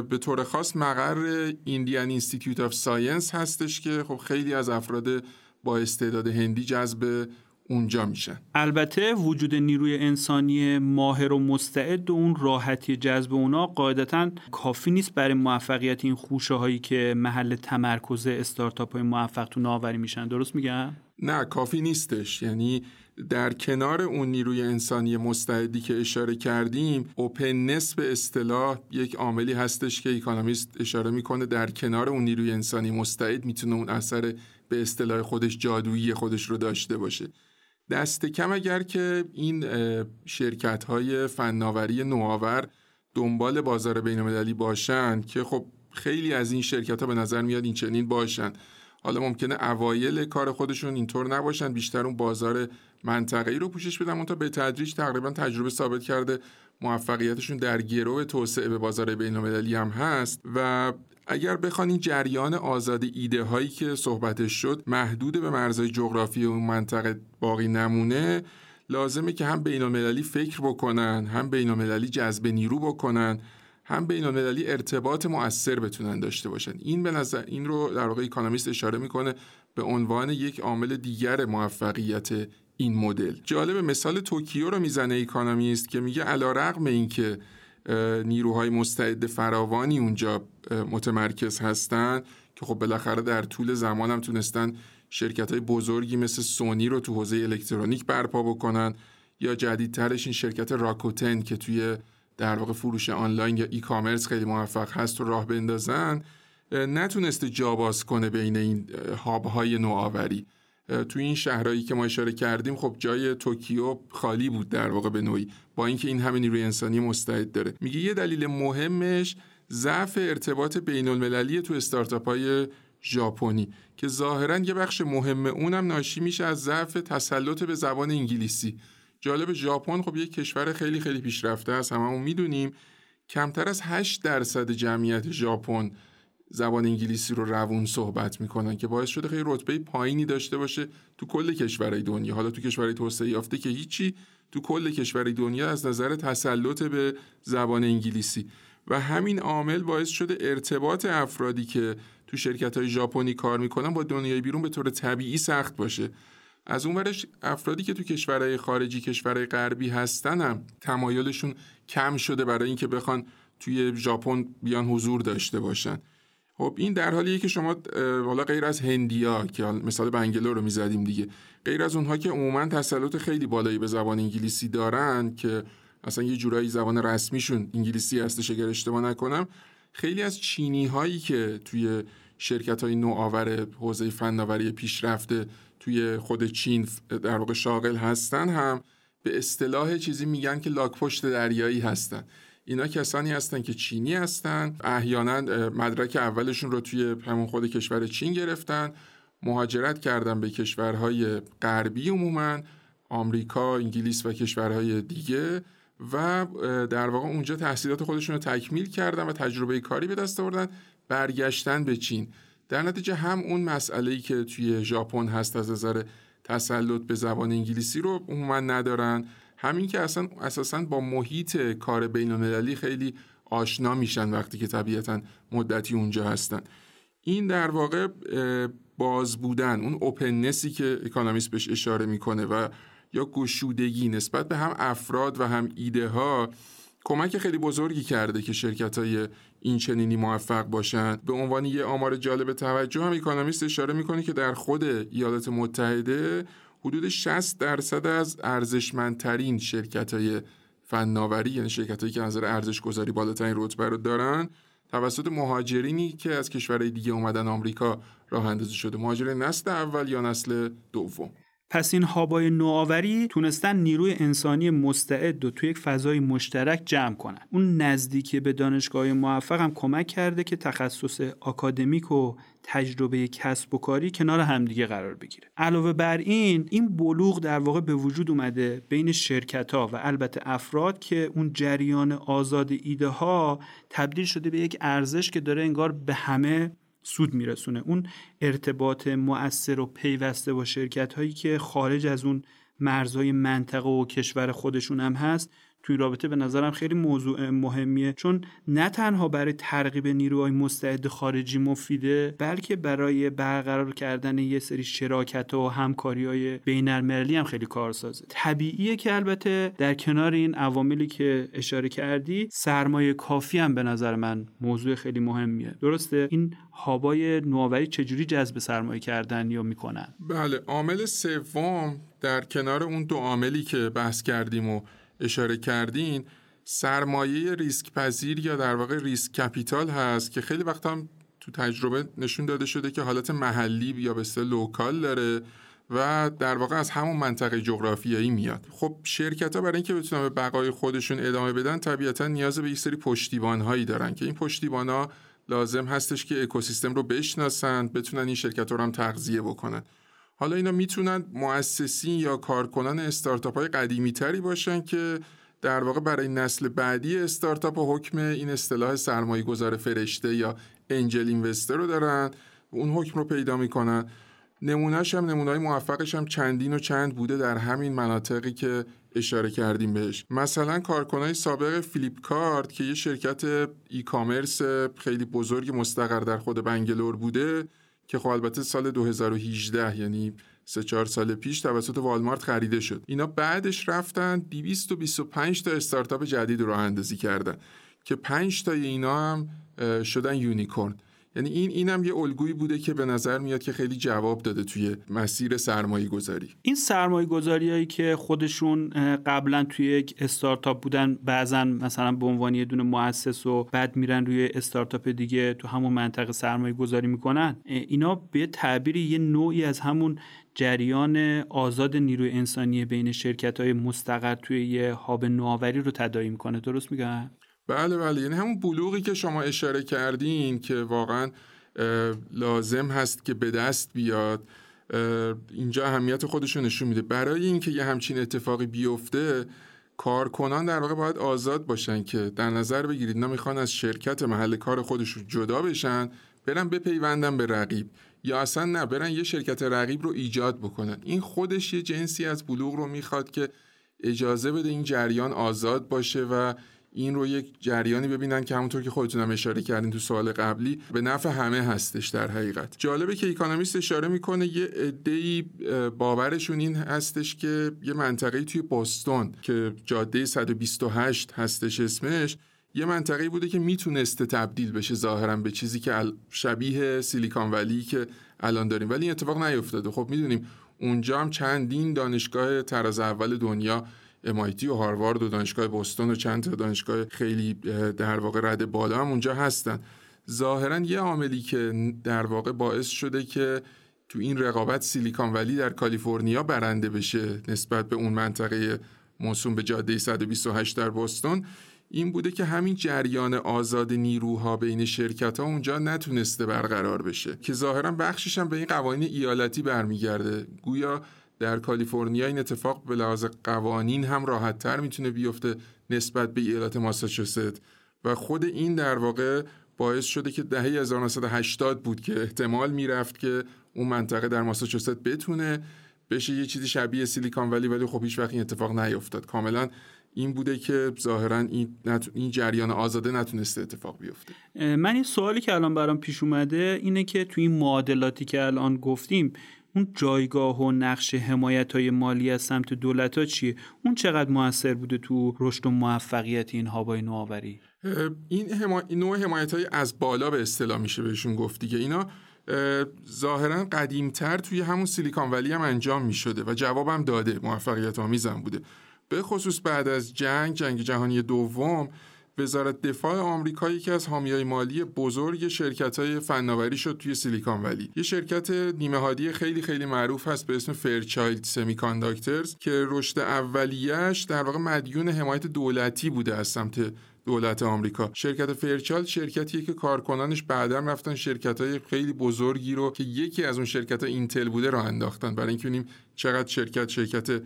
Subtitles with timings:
[0.09, 5.23] به طور خاص مقر Indian Institute of Science هستش که خب خیلی از افراد
[5.63, 7.27] با استعداد هندی جذب
[7.69, 8.39] اونجا میشن.
[8.55, 15.13] البته وجود نیروی انسانی ماهر و مستعد و اون راحتی جذب اونا قاعدتا کافی نیست
[15.13, 20.27] برای موفقیت این خوشه هایی که محل تمرکز استارتاپ های موفق فناوری میشن.
[20.27, 22.41] درست میگم؟ نه کافی نیستش.
[22.41, 22.83] یعنی
[23.29, 30.01] در کنار اون نیروی انسانی مستعدی که اشاره کردیم openness به اصطلاح یک عاملی هستش
[30.01, 31.45] که اکانومیست اشاره می‌کنه.
[31.45, 34.33] در کنار اون نیروی انسانی مستعد می‌تونه اون اثر
[34.69, 37.27] به اصطلاح خودش جادویی خودش رو داشته باشه.
[37.89, 39.65] دست کم اگر که این
[40.25, 42.67] شرکت های فناوری نوآور
[43.15, 47.73] دنبال بازار بین باشن که خب خیلی از این شرکت ها به نظر میاد این
[47.73, 48.53] چنین باشن.
[49.03, 52.67] حالا ممکنه اوایل کار خودشون اینطور نباشن بیشتر اون بازار
[53.03, 56.39] منطقه ای رو پوشش بدن اون تا به تدریج تقریبا تجربه ثابت کرده
[56.81, 60.41] موفقیتشون در گرو توسعه به بازار بین هم هست.
[60.55, 60.93] و
[61.27, 66.65] اگر بخوان این جریان آزاد ایده هایی که صحبتش شد محدود به مرزهای جغرافی اون
[66.65, 68.43] منطقه باقی نمونه
[68.89, 73.39] لازمه که هم بین فکر بکنن هم بین جذب نیرو بکنن
[73.85, 76.73] هم بین المللی ارتباط مؤثر بتونن داشته باشن.
[76.79, 79.33] این به نظر این رو در واقع اکونومیست اشاره می‌کنه
[79.75, 82.29] به عنوان یک عامل دیگر موفقیت
[82.77, 83.35] این مدل.
[83.43, 87.37] جالب مثال توکیو رو می‌زنه اکونومیست که میگه علیرغم اینکه
[88.25, 90.43] نیروهای مستعد فراوانی اونجا
[90.91, 92.21] متمرکز هستن
[92.55, 94.73] که خب بالاخره در طول زمان هم تونستن
[95.09, 98.93] شرکت های بزرگی مثل سونی رو تو حوزه الکترونیک برپا بکنن
[99.39, 101.97] یا جدیدترش این شرکت راکوتن که توی
[102.37, 106.21] در واقع فروش آنلاین یا ای کامرس خیلی موفق هست و راه بندازن
[106.71, 108.89] نتونسته جا باز کنه بین این
[109.25, 110.45] هاب های نوآوری.
[111.09, 115.21] توی این شهرهایی که ما اشاره کردیم خب جای توکیو خالی بود در واقع به
[115.21, 117.73] نوعی با اینکه این همه نیروی انسانی مستعد داره.
[117.81, 119.35] میگه یه دلیل مهمش
[119.71, 122.67] ضعف ارتباط بین المللی تو استارتاپ های
[123.03, 128.79] ژاپنی که ظاهرا یه بخش مهم اونم ناشی میشه از ضعف تسلط به زبان انگلیسی.
[129.23, 131.91] جالب ژاپن خب یک کشور خیلی خیلی پیشرفته است.
[131.91, 132.73] هممون می‌دونیم.
[133.29, 135.91] کمتر از 8 درصد جمعیت ژاپن
[136.49, 140.87] زبان انگلیسی رو روون صحبت می‌کنن که باعث شده خیلی رتبه پایینی داشته باشه
[141.17, 142.35] تو کل کشورهای دنیا.
[142.35, 144.15] حالا تو کشورهای توسعه یافته که هیچی
[144.51, 148.49] تو کل کشورهای دنیا از نظر تسلط به زبان انگلیسی.
[148.87, 151.95] و همین عامل باعث شده ارتباط افرادی که
[152.27, 156.09] تو شرکت های ژاپنی کار می‌کنن با دنیای بیرون به طور طبیعی سخت باشه.
[156.65, 161.53] از اون ورش افرادی که تو کشورهای خارجی کشورهای غربی هستن هم تمایلشون
[161.89, 163.25] کم شده برای اینکه بخوان
[163.59, 165.97] توی ژاپن بیان حضور داشته باشن.
[166.57, 167.75] خب این در حالیه که شما
[168.25, 171.27] حالا غیر از هندیا که مثال بنگلور رو می‌زدیم دیگه
[171.65, 175.63] غیر از اونها که عموما تسلط خیلی بالایی به زبان انگلیسی دارن که
[176.03, 179.47] اصلا یه جورایی زبان رسمیشون انگلیسی هستش اگر اشتباه نکنم
[179.91, 182.03] خیلی از چینی هایی که توی
[182.37, 185.45] شرکت های نوآور حوزه فناوری پیشرفته
[185.83, 188.81] توی خود چین در واقع شاغل هستن هم
[189.23, 192.23] به اصطلاح چیزی میگن که لاک پشت دریایی هستن.
[192.65, 194.75] اینا کسانی هستن که چینی هستن.
[194.83, 198.91] احیانا مدرک اولشون رو توی همون خود کشور چین گرفتن.
[199.41, 202.59] مهاجرت کردن به کشورهای غربی عموما
[203.09, 205.61] آمریکا، انگلیس و کشورهای دیگه
[206.13, 206.45] و
[206.85, 210.67] در واقع اونجا تحصیلات خودشون رو تکمیل کردن و تجربه کاری به دست آوردن
[211.07, 212.27] برگشتن به چین.
[212.69, 216.03] در نتیجه هم اون مسئله که توی ژاپن هست از نظر
[216.43, 219.25] تسلط به زبان انگلیسی رو عموما ندارن.
[219.57, 223.13] همین که اصلا اساسا با محیط کار بین المللی خیلی
[223.45, 226.61] آشنا میشن وقتی که طبیعتا مدتی اونجا هستن.
[227.21, 228.07] این در واقع
[228.97, 232.67] باز بودن اون openness ی که اکانومیست بهش اشاره می‌کنه و
[233.13, 236.49] یا گشودگی نسبت به هم افراد و هم ایده ها
[237.05, 239.27] کمک خیلی بزرگی کرده که شرکت های
[239.61, 244.33] این چنینی موفق باشند به عنوان یه آمار جالب توجه هم اکانومیست اشاره می‌کنه که
[244.33, 246.45] در خود ایالات متحده
[246.81, 250.41] حدود 60 درصد از ارزشمندترین شرکت های
[250.83, 254.49] فناوری یعنی شرکت هایی که نظر ارزش گذاری بالاترین رتبه رو دارن
[254.89, 258.97] توسط مهاجرینی که از کشورهای دیگه اومدن آمریکا راه اندازی شده.
[258.97, 261.31] مهاجر نسل اول یا نسل دوم؟
[261.73, 267.39] پس این هابای نوآوری تونستن نیروی انسانی مستعد و توی یک فضای مشترک جمع کنن.
[267.51, 273.77] اون نزدیکی به دانشگاه موفق هم کمک کرده که تخصص آکادمیک و تجربه کسب و
[273.77, 275.47] کاری کنار همدیگه قرار بگیره.
[275.57, 280.41] علاوه بر این این بلوغ در واقع به وجود اومده بین شرکت ها و البته
[280.45, 285.91] افراد که اون جریان آزاد ایده ها تبدیل شده به یک ارزش که داره انگار
[285.91, 286.71] به همه
[287.03, 287.83] سود میرسونه.
[287.85, 288.07] اون
[288.41, 292.41] ارتباط مؤثر و پیوسته با شرکت هایی که خارج از اون
[292.79, 298.13] مرزهای منطقه و کشور خودشون هم هست توی رابطه به نظرم خیلی موضوع مهمیه.
[298.13, 304.83] چون نه تنها برای ترغیب نیروهای مستعد خارجی مفیده بلکه برای برقرار کردن یه سری
[304.83, 308.25] شراکت و همکاری های بین المللی هم خیلی کارسازه.
[308.29, 314.15] طبیعیه که البته در کنار این عواملی که اشاره کردی سرمایه کافی هم به نظر
[314.15, 315.75] من موضوع خیلی مهمیه.
[315.81, 322.83] درسته؟ این هابای نوآوری چجوری جذب سرمایه کردن یا می‌کنن؟ بله عامل سوم در کنار
[322.83, 324.81] اون دو عاملی که بحث کردیم و
[325.23, 326.25] اشاره کردین
[326.65, 332.09] سرمایه ریسک پذیر یا در واقع risk capital هست که خیلی وقت هم تو تجربه
[332.17, 335.41] نشون داده شده که حالت محلی یا به local داره
[335.89, 338.67] و در واقع از همون منطقه جغرافیایی میاد.
[338.71, 342.79] خب شرکت ها برای اینکه بتونن به بقای خودشون ادامه بدن طبیعتا نیاز به یک
[342.79, 345.11] سری پشتیبان هایی دارن که این پشتیبان ها
[345.49, 349.83] لازم هستش که اکوسیستم رو بشناسن بتونن این شرکت رو هم تغذیه بکنن.
[350.35, 355.19] حالا اینا می‌تونن مؤسسین یا کارکنان استارتاپ های قدیمی تری باشن که
[355.61, 360.55] در واقع برای نسل بعدی استارتاپ و حکم این اصطلاح سرمایه گذار فرشته یا
[360.89, 362.31] انجل اینوستر رو دارن
[362.71, 364.05] اون حکم رو پیدا می‌کنن.
[364.61, 368.85] نمونهش هم نمونه‌های موفقش هم چندین و چند بوده در همین مناطقی که
[369.15, 370.25] اشاره کردیم بهش.
[370.29, 373.43] مثلا کارکنای سابق فیلیپ کارت که یه شرکت
[373.89, 374.61] ای کامرس
[374.95, 377.67] خیلی بزرگ مستقر در خود بنگلور بوده
[378.07, 380.33] که خب البته سال 2018 یعنی
[380.65, 383.03] سه چهار سال پیش توسط والمارت خریده شد.
[383.07, 387.57] اینا بعدش رفتن 225 تا استارتاپ جدید رو اندازی کردن
[388.03, 389.49] که 5 تا اینا هم
[390.03, 390.95] شدن یونیکورن.
[391.35, 394.95] یعنی این اینم یه الگویی بوده که به نظر میاد که خیلی جواب داده توی
[395.09, 398.89] مسیر سرمایه گذاری این سرمایه گذاری هایی که خودشون
[399.25, 404.25] قبلا توی یک استارتاپ بودن بعضا مثلا به عنوان یه دونه مؤسس و بعد میرن
[404.25, 409.79] روی استارتاپ دیگه تو همون منطقه سرمایه گذاری می‌کنن اینا به تعبیر یه نوعی از
[409.79, 410.19] همون
[410.55, 416.59] جریان آزاد نیروی انسانی بین شرکت های مستقر توی یه هاب نوآوری رو تداعی می‌کنه.
[416.59, 417.29] درست میگم؟
[417.67, 418.21] بله بله.
[418.21, 421.31] یعنی همون بلوغی که شما اشاره کردین که واقعا
[422.31, 424.47] لازم هست که به دست بیاد
[425.53, 427.01] اینجا اهمیت خودشو نشون میده.
[427.01, 429.45] برای اینکه یه همچین اتفاقی بیفته
[429.97, 434.55] کارکنان در واقع باید آزاد باشن که در نظر بگیرید اینا می‌خوان از شرکت محل
[434.55, 436.09] کار خودشون جدا بشن
[436.45, 437.89] برن بپیوندن به رقیب.
[438.23, 440.97] یا اصلا نه برن یه شرکت رقیب رو ایجاد بکنن.
[441.03, 443.49] این خودش یه جنسی از بلوغ رو می‌خواد که
[444.03, 446.53] اجازه بده این جریان آزاد باشه و
[446.95, 451.01] این رو یک جریانی ببینن که همونطور که خودتونم اشاره کردین تو سوال قبلی به
[451.01, 452.75] نفع همه هستش در حقیقت.
[452.77, 455.45] جالبه که اکانومیست اشاره می‌کنه یه عده‌ای
[455.97, 462.37] باورشون این هستش که یه منطقه توی بوستون که جاده 128 هستش اسمش
[462.75, 468.07] یه منطقه بوده که می‌تونسته تبدیل بشه ظاهرا به چیزی که شبیه سیلیکان ولی که
[468.39, 468.89] الان داریم.
[468.89, 469.91] ولی این اتفاق نیفتاده.
[469.91, 470.47] خب می‌دونیم
[470.79, 473.87] اونجا هم چندین دانشگاه تراز اول دنیا
[474.25, 477.53] MIT و هاروارد و دانشگاه بوستون و چند تا دانشگاه خیلی
[477.97, 479.79] در واقع رد بالا هم اونجا هستن.
[480.31, 483.61] ظاهرا یه عاملی که در واقع باعث شده که
[484.09, 488.79] تو این رقابت سیلیکان ولی در کالیفرنیا برنده بشه نسبت به اون منطقه
[489.19, 491.45] موسوم به جاده 128 در بوستون
[491.89, 497.37] این بوده که همین جریان آزاد نیروها بین شرکت ها اونجا نتونسته برقرار بشه.
[497.41, 500.47] که ظاهرا بخشش هم به این قوانین ایالتی برمیگرده.
[500.61, 501.01] گویا
[501.39, 505.55] در کالیفرنیا این اتفاق به لحاظ قوانین هم راحت تر می‌تونه بیفته
[505.89, 507.61] نسبت به ایالت ماساچوست.
[508.05, 509.41] و خود این در واقع
[509.77, 513.43] باعث شده که دهه 1980 بود که احتمال می‌رفت که
[513.75, 515.63] اون منطقه در ماساچوست بتونه
[516.09, 519.69] بشه یه چیزی شبیه سیلیکان ولی ولی خب هیچ وقت این اتفاق نیفتاد کاملا
[520.13, 521.77] این بوده که ظاهرا این,
[522.13, 524.33] این جریان آزاده نتونسته اتفاق بیفته.
[524.75, 528.77] من این سوالی که الان برام پیش اومده اینه که تو این معادلاتی که الان
[528.77, 529.33] گفتیم
[529.75, 533.55] اون جایگاه و نقش حمایت های مالی از سمت دولت ها چیه؟
[533.85, 537.59] اون چقدر موثر بوده تو رشد و موفقیت این هابای نوآوری؟
[538.29, 538.83] این, حما...
[538.89, 541.77] نوع حمایت های از بالا به اصطلاح میشه بهشون گفت دیگه.
[541.77, 542.09] اینا
[543.09, 547.39] ظاهرا قدیمتر توی همون سیلیکان ولی هم انجام می شده و جوابم داده.
[547.43, 548.59] موفقیت آمیزم بوده.
[549.09, 551.89] به خصوص بعد از جنگ جنگ جهانی دوم
[552.37, 557.89] وزارت دفاع آمریکا یکی از حامیای مالی بزرگ شرکت های فناوری شد توی سیلیکان ولی.
[557.95, 564.43] یه شرکت نیمه خیلی خیلی معروف هست به اسم Fairchild Semiconductors که رشد اولیش در
[564.43, 566.93] واقع مدیون حمایت دولتی بوده از سمت
[567.25, 568.11] دولت آمریکا.
[568.13, 573.55] شرکت Fairchild شرکتیه که کارکنانش بعدا رفتن شرکت های خیلی بزرگی رو که یکی از
[573.57, 575.35] اون شرکت ها اینتل بوده رو انداختن.
[575.35, 577.41] برای اینکه ببینیم چقدر شرکت شرکت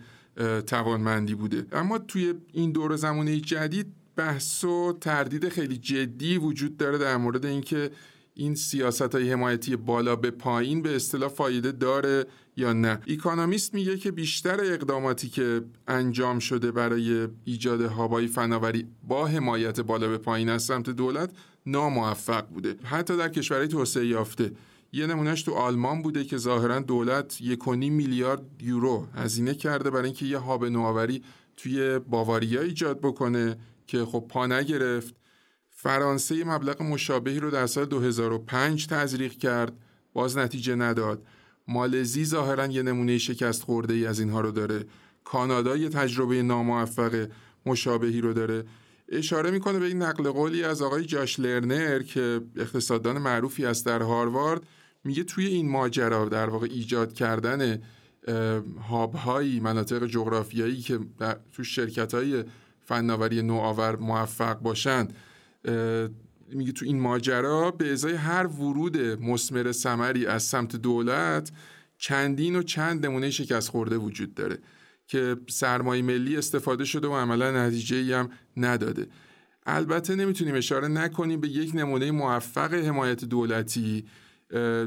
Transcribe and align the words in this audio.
توانمندی 0.66 1.34
بوده. 1.34 1.66
اما 1.72 1.98
توی 1.98 2.34
این 2.52 2.72
دور 2.72 2.96
زمانه 2.96 3.40
جدید 3.40 3.97
بحث 4.18 4.64
و 4.64 4.98
تردید 5.00 5.48
خیلی 5.48 5.76
جدی 5.76 6.38
وجود 6.38 6.76
داره 6.76 6.98
در 6.98 7.16
مورد 7.16 7.46
اینکه 7.46 7.90
این 8.34 8.54
سیاست 8.54 9.14
های 9.14 9.32
حمایتی 9.32 9.76
بالا 9.76 10.16
به 10.16 10.30
پایین 10.30 10.82
به 10.82 10.96
اصطلاح 10.96 11.28
فایده 11.28 11.72
داره 11.72 12.26
یا 12.56 12.72
نه. 12.72 13.00
ایکانومیست 13.06 13.74
میگه 13.74 13.96
که 13.96 14.10
بیشتر 14.10 14.60
اقداماتی 14.60 15.28
که 15.28 15.64
انجام 15.88 16.38
شده 16.38 16.70
برای 16.70 17.28
ایجاد 17.44 17.80
هابای 17.80 18.26
فناوری 18.26 18.86
با 19.02 19.26
حمایت 19.26 19.80
بالا 19.80 20.08
به 20.08 20.18
پایین 20.18 20.48
از 20.48 20.62
سمت 20.62 20.90
دولت 20.90 21.30
ناموفق 21.66 22.46
بوده. 22.48 22.76
حتی 22.84 23.16
در 23.16 23.28
کشورهای 23.28 23.68
توسعه 23.68 24.06
یافته. 24.06 24.52
یه 24.92 25.06
نمونهش 25.06 25.42
تو 25.42 25.54
آلمان 25.54 26.02
بوده 26.02 26.24
که 26.24 26.36
ظاهرا 26.36 26.80
دولت 26.80 27.40
یک 27.40 27.68
میلیارد 27.68 28.42
یورو 28.60 29.06
هزینه 29.14 29.54
کرده 29.54 29.90
برای 29.90 30.04
اینکه 30.04 30.26
یه 30.26 30.38
هاب 30.38 30.64
نوآوری 30.64 31.22
توی 31.56 31.98
باواریا 31.98 32.60
ایجاد 32.62 33.00
بکنه. 33.00 33.56
که 33.88 34.04
خب 34.04 34.26
پا 34.28 34.46
نگرفت. 34.46 35.14
فرانسه 35.70 36.44
مبلغ 36.44 36.82
مشابهی 36.82 37.40
رو 37.40 37.50
در 37.50 37.66
سال 37.66 37.84
2005 37.84 38.86
تزریق 38.86 39.32
کرد 39.32 39.72
باز 40.12 40.38
نتیجه 40.38 40.74
نداد. 40.74 41.22
مالزی 41.68 42.24
ظاهرا 42.24 42.66
یه 42.66 42.82
نمونه 42.82 43.18
شکست 43.18 43.62
خورده 43.62 43.94
ای 43.94 44.06
از 44.06 44.20
اینها 44.20 44.40
رو 44.40 44.50
داره. 44.50 44.84
کانادا 45.24 45.76
یه 45.76 45.88
تجربه 45.88 46.42
ناموفق 46.42 47.28
مشابهی 47.66 48.20
رو 48.20 48.32
داره. 48.32 48.64
اشاره 49.08 49.50
می‌کنه 49.50 49.78
به 49.78 49.86
این 49.86 50.02
نقل 50.02 50.30
قولی 50.30 50.64
از 50.64 50.82
آقای 50.82 51.04
جاش 51.04 51.40
لرنر 51.40 52.02
که 52.02 52.40
اقتصاددان 52.56 53.18
معروفی 53.18 53.66
است 53.66 53.86
در 53.86 54.02
هاروارد. 54.02 54.62
میگه 55.04 55.24
توی 55.24 55.46
این 55.46 55.70
ماجرا 55.70 56.28
در 56.28 56.48
واقع 56.48 56.66
ایجاد 56.70 57.12
کردن 57.12 57.82
هاب 58.88 59.14
هایی 59.14 59.60
مناطق 59.60 60.06
جغرافیایی 60.06 60.80
که 60.80 60.98
تو 61.52 61.64
شرکت 61.64 62.14
های 62.14 62.44
فناوری 62.88 63.42
نوآور 63.42 63.96
موفق 63.96 64.58
باشند. 64.58 65.16
میگه 66.52 66.72
تو 66.72 66.84
این 66.84 67.00
ماجرا 67.00 67.70
به 67.70 67.92
ازای 67.92 68.14
هر 68.14 68.46
ورود 68.46 68.98
مسمر 68.98 69.72
سمری 69.72 70.26
از 70.26 70.42
سمت 70.42 70.76
دولت 70.76 71.52
چندین 71.98 72.56
و 72.56 72.62
چند 72.62 73.06
نمونه 73.06 73.30
شکست 73.30 73.68
خورده 73.68 73.96
وجود 73.96 74.34
داره 74.34 74.58
که 75.06 75.36
سرمایه 75.48 76.02
ملی 76.02 76.36
استفاده 76.36 76.84
شده 76.84 77.08
و 77.08 77.14
عملا 77.14 77.66
نتیجه 77.66 78.16
هم 78.18 78.30
نداده. 78.56 79.06
البته 79.66 80.14
نمی‌تونیم 80.14 80.54
اشاره 80.54 80.88
نکنیم 80.88 81.40
به 81.40 81.48
یک 81.48 81.70
نمونه 81.74 82.10
موفق 82.10 82.74
حمایت 82.74 83.24
دولتی 83.24 84.04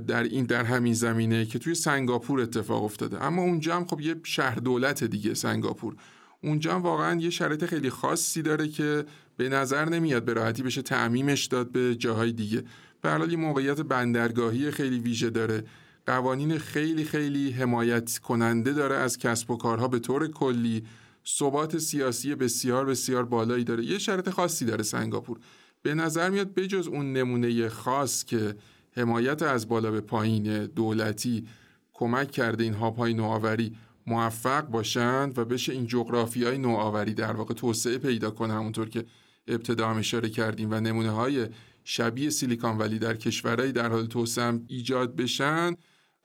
در 0.08 0.24
این 0.24 0.46
در 0.46 0.64
همین 0.64 0.94
زمینه 0.94 1.46
که 1.46 1.60
توی 1.60 1.76
سنگاپور 1.76 2.42
اتفاق 2.42 2.84
افتاده. 2.84 3.24
اما 3.24 3.42
اونجا 3.42 3.76
هم 3.76 3.86
خب 3.86 4.02
یه 4.02 4.16
شهر 4.24 4.56
دولت 4.56 5.04
دیگه 5.04 5.34
سنگاپور. 5.34 5.96
اونجا 6.43 6.75
هم 6.75 6.82
واقعا 6.82 7.21
یه 7.21 7.30
شرایط 7.30 7.65
خیلی 7.65 7.89
خاصی 7.89 8.41
داره 8.41 8.67
که 8.67 9.06
به 9.38 9.49
نظر 9.49 9.89
نمیاد 9.89 10.25
به 10.25 10.34
راحتی 10.34 10.63
بشه 10.63 10.82
تعمیمش 10.82 11.45
داد 11.45 11.71
به 11.71 11.95
جاهای 11.95 12.32
دیگه. 12.32 12.63
به 13.01 13.27
یه 13.30 13.38
موقعیت 13.38 13.82
بندرگاهی 13.82 14.71
خیلی 14.71 14.99
ویژه 14.99 15.30
داره. 15.30 15.63
قوانین 16.06 16.58
خیلی 16.58 17.04
خیلی 17.04 17.51
حمایت 17.51 18.17
کننده 18.17 18.73
داره 18.73 18.95
از 18.95 19.17
کسب 19.17 19.51
و 19.51 19.58
کارها 19.58 19.88
به 19.88 19.99
طور 19.99 20.27
کلی. 20.27 20.84
ثبات 21.27 21.77
سیاسی 21.77 22.36
بسیار 22.36 22.86
بسیار 22.86 23.25
بالایی 23.25 23.63
داره. 23.63 23.86
یه 23.86 23.97
شرط 23.97 24.30
خاصی 24.30 24.65
داره 24.65 24.84
سنگاپور. 24.84 25.39
به 25.82 25.93
نظر 25.93 26.30
میاد 26.30 26.54
بجز 26.54 26.88
اون 26.88 27.13
نمونه 27.13 27.69
خاص 27.69 28.25
که 28.25 28.56
حمایت 28.91 29.41
از 29.41 29.67
بالا 29.67 29.91
به 29.91 30.01
پایین 30.01 30.65
دولتی 30.65 31.47
کمک 31.93 32.32
کرده 32.32 32.63
این 32.63 32.73
هاپ 32.73 33.01
نوآوری 33.01 33.75
موفق 34.12 34.67
باشند 34.67 35.38
و 35.38 35.45
بشه 35.45 35.74
این 35.74 35.88
جغرافی 35.88 36.43
های 36.43 36.58
نوآوری 36.58 37.13
در 37.13 37.34
واقع 37.34 37.54
توسعه 37.54 37.97
پیدا 37.97 38.32
کنه 38.32 38.54
همونطور 38.54 38.89
که 38.89 39.06
ابتدا 39.47 39.89
هم 39.89 39.97
اشاره 39.97 40.30
کردیم 40.30 40.71
و 40.71 40.80
نمونه 40.80 41.10
های 41.10 41.47
شبیه 41.84 42.30
سیلیکان 42.30 42.78
ولی 42.78 43.00
در 43.00 43.15
کشورهای 43.15 43.71
در 43.71 43.89
حال 43.89 44.06
توسعه 44.06 44.60
ایجاد 44.67 45.15
بشن. 45.15 45.76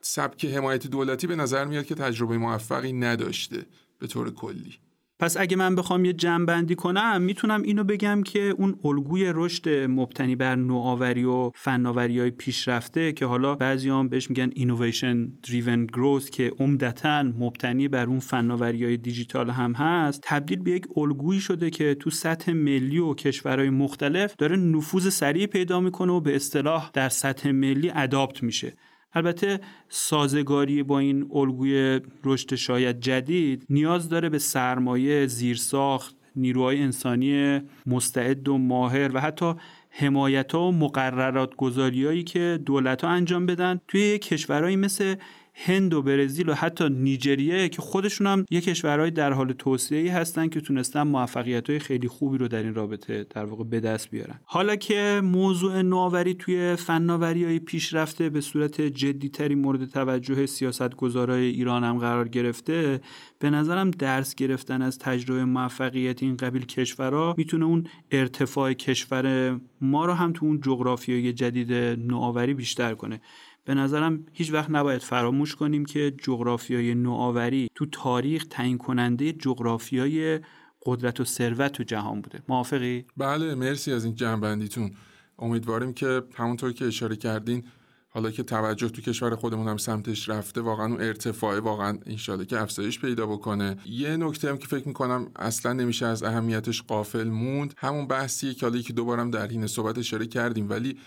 سبک 0.01 0.45
حمایت 0.45 0.87
دولتی 0.87 1.27
به 1.27 1.35
نظر 1.35 1.65
میاد 1.65 1.85
که 1.85 1.95
تجربه 1.95 2.37
موفقی 2.37 2.93
نداشته 2.93 3.65
به 3.99 4.07
طور 4.07 4.33
کلی. 4.33 4.79
پس 5.19 5.37
اگه 5.37 5.57
من 5.57 5.75
بخوام 5.75 6.05
یه 6.05 6.13
جمع 6.13 6.73
کنم 6.73 7.21
می‌تونم 7.21 7.61
اینو 7.61 7.83
بگم 7.83 8.23
که 8.23 8.39
اون 8.39 8.79
الگوی 8.83 9.31
رشد 9.35 9.69
مبتنی 9.69 10.35
بر 10.35 10.55
نوآوری 10.55 11.23
و 11.23 11.51
فناوری 11.55 12.19
های 12.19 12.31
پیشرفته 12.31 13.13
که 13.13 13.25
حالا 13.25 13.55
بعضی 13.55 13.89
هم 13.89 14.09
بهش 14.09 14.29
میگن 14.29 14.49
innovation 14.49 15.47
driven 15.47 15.95
growth 15.97 16.29
که 16.29 16.51
عمدتا 16.59 17.23
مبتنی 17.23 17.87
بر 17.87 18.05
اون 18.05 18.19
فناوری 18.19 18.85
های 18.85 18.97
دیجیتال 18.97 19.49
هم 19.49 19.73
هست 19.73 20.21
تبدیل 20.23 20.59
به 20.59 20.71
یک 20.71 20.85
الگویی 20.97 21.39
شده 21.39 21.69
که 21.69 21.95
تو 21.95 22.09
سطح 22.09 22.51
ملی 22.51 22.99
و 22.99 23.13
کشورهای 23.13 23.69
مختلف 23.69 24.35
داره 24.35 24.55
نفوذ 24.55 25.09
سریع 25.09 25.45
پیدا 25.45 25.79
می‌کنه 25.79 26.13
و 26.13 26.19
به 26.19 26.35
اصطلاح 26.35 26.89
در 26.93 27.09
سطح 27.09 27.51
ملی 27.51 27.91
اداپت 27.95 28.43
میشه. 28.43 28.73
البته 29.13 29.59
سازگاری 29.89 30.83
با 30.83 30.99
این 30.99 31.29
الگوی 31.33 31.99
رشد 32.23 32.55
شاید 32.55 32.99
جدید 32.99 33.65
نیاز 33.69 34.09
داره 34.09 34.29
به 34.29 34.39
سرمایه 34.39 35.27
زیرساخت 35.27 36.15
نیروهای 36.35 36.81
انسانی 36.81 37.61
مستعد 37.85 38.47
و 38.47 38.57
ماهر 38.57 39.15
و 39.15 39.19
حتی 39.21 39.53
حمایت 39.89 40.51
ها 40.51 40.67
و 40.67 40.71
مقررات 40.71 41.55
گذاریایی 41.55 42.23
که 42.23 42.59
دولت 42.65 43.03
ها 43.03 43.09
انجام 43.09 43.45
بدن 43.45 43.79
توی 43.87 44.19
کشورهایی 44.19 44.75
مثل 44.75 45.15
هند 45.59 45.93
و 45.93 46.01
برزیل 46.01 46.49
و 46.49 46.53
حتی 46.53 46.89
نیجریه 46.89 47.69
که 47.69 47.81
خودشون 47.81 48.27
هم 48.27 48.45
یه 48.49 48.61
کشورهای 48.61 49.11
در 49.11 49.33
حال 49.33 49.53
توسعه 49.53 50.13
هستن 50.13 50.47
که 50.47 50.61
تونستن 50.61 51.01
موفقیت 51.01 51.69
های 51.69 51.79
خیلی 51.79 52.07
خوبی 52.07 52.37
رو 52.37 52.47
در 52.47 52.63
این 52.63 52.73
رابطه 52.73 53.25
در 53.29 53.45
واقع 53.45 53.63
به 53.63 53.79
دست 53.79 54.09
بیارن. 54.09 54.39
حالا 54.43 54.75
که 54.75 55.21
موضوع 55.23 55.81
نوآوری 55.81 56.33
توی 56.33 56.75
فناوری 56.75 57.45
های 57.45 57.59
پیشرفته 57.59 58.29
به 58.29 58.41
صورت 58.41 58.81
جدیتری 58.81 59.55
مورد 59.55 59.85
توجه 59.85 60.45
سیاستگزارای 60.45 61.45
ایران 61.45 61.83
هم 61.83 61.97
قرار 61.97 62.27
گرفته 62.27 63.01
به 63.39 63.49
نظرم 63.49 63.91
درس 63.91 64.35
گرفتن 64.35 64.81
از 64.81 64.97
تجربه 64.97 65.45
موفقیت 65.45 66.23
این 66.23 66.37
قبیل 66.37 66.65
کشورها 66.65 67.35
می‌تونه 67.37 67.65
اون 67.65 67.87
ارتفاع 68.11 68.73
کشور 68.73 69.59
ما 69.81 70.05
رو 70.05 70.13
هم 70.13 70.33
تو 70.33 70.45
اون 70.45 70.61
جغرافیای 70.61 71.33
جدید 71.33 71.73
نوآوری 71.99 72.53
بیشتر 72.53 72.93
کنه. 72.93 73.21
به 73.67 73.73
نظرم 73.73 74.25
هیچ 74.33 74.53
وقت 74.53 74.69
نباید 74.69 75.01
فراموش 75.01 75.55
کنیم 75.55 75.85
که 75.85 76.13
جغرافیای 76.23 76.95
نوآوری 76.95 77.67
تو 77.75 77.85
تاریخ 77.85 78.45
تعیین 78.49 78.77
کننده 78.77 79.33
جغرافیای 79.33 80.39
قدرت 80.85 81.19
و 81.19 81.25
ثروت 81.25 81.71
تو 81.71 81.83
جهان 81.83 82.21
بوده. 82.21 82.39
موافقی؟ 82.49 83.05
بله 83.17 83.55
مرسی 83.55 83.93
از 83.93 84.05
این 84.05 84.15
جنبندیتون. 84.15 84.91
امیدواریم 85.39 85.93
که 85.93 86.21
همونطور 86.35 86.73
که 86.73 86.85
اشاره 86.85 87.15
کردین 87.15 87.63
حالا 88.09 88.31
که 88.31 88.43
توجه 88.43 88.89
تو 88.89 89.01
کشور 89.01 89.35
خودمون 89.35 89.67
هم 89.67 89.77
سمتش 89.77 90.29
رفته 90.29 90.61
واقعا 90.61 90.85
اون 90.85 91.01
ارتفاع 91.01 91.59
واقعا 91.59 91.97
انشالله 92.05 92.45
که 92.45 92.61
افزایش 92.61 92.99
پیدا 92.99 93.27
بکنه. 93.27 93.77
یه 93.85 94.17
نکته 94.17 94.49
هم 94.49 94.57
که 94.57 94.67
فکر 94.67 94.87
می‌کنم 94.87 95.27
اصلا 95.35 95.73
نمیشه 95.73 96.05
از 96.05 96.23
اهمیتش 96.23 96.81
قافل 96.81 97.27
موند 97.27 97.73
همون 97.77 98.07
بحثیه 98.07 98.53
که 98.53 98.65
حالا 98.65 98.81
که 98.81 98.93
دوبارم 98.93 99.31
در 99.31 99.47
این 99.47 99.67
صحبت 99.67 99.97
اشاره 99.97 100.25
کردیم 100.25 100.69
ولی 100.69 100.97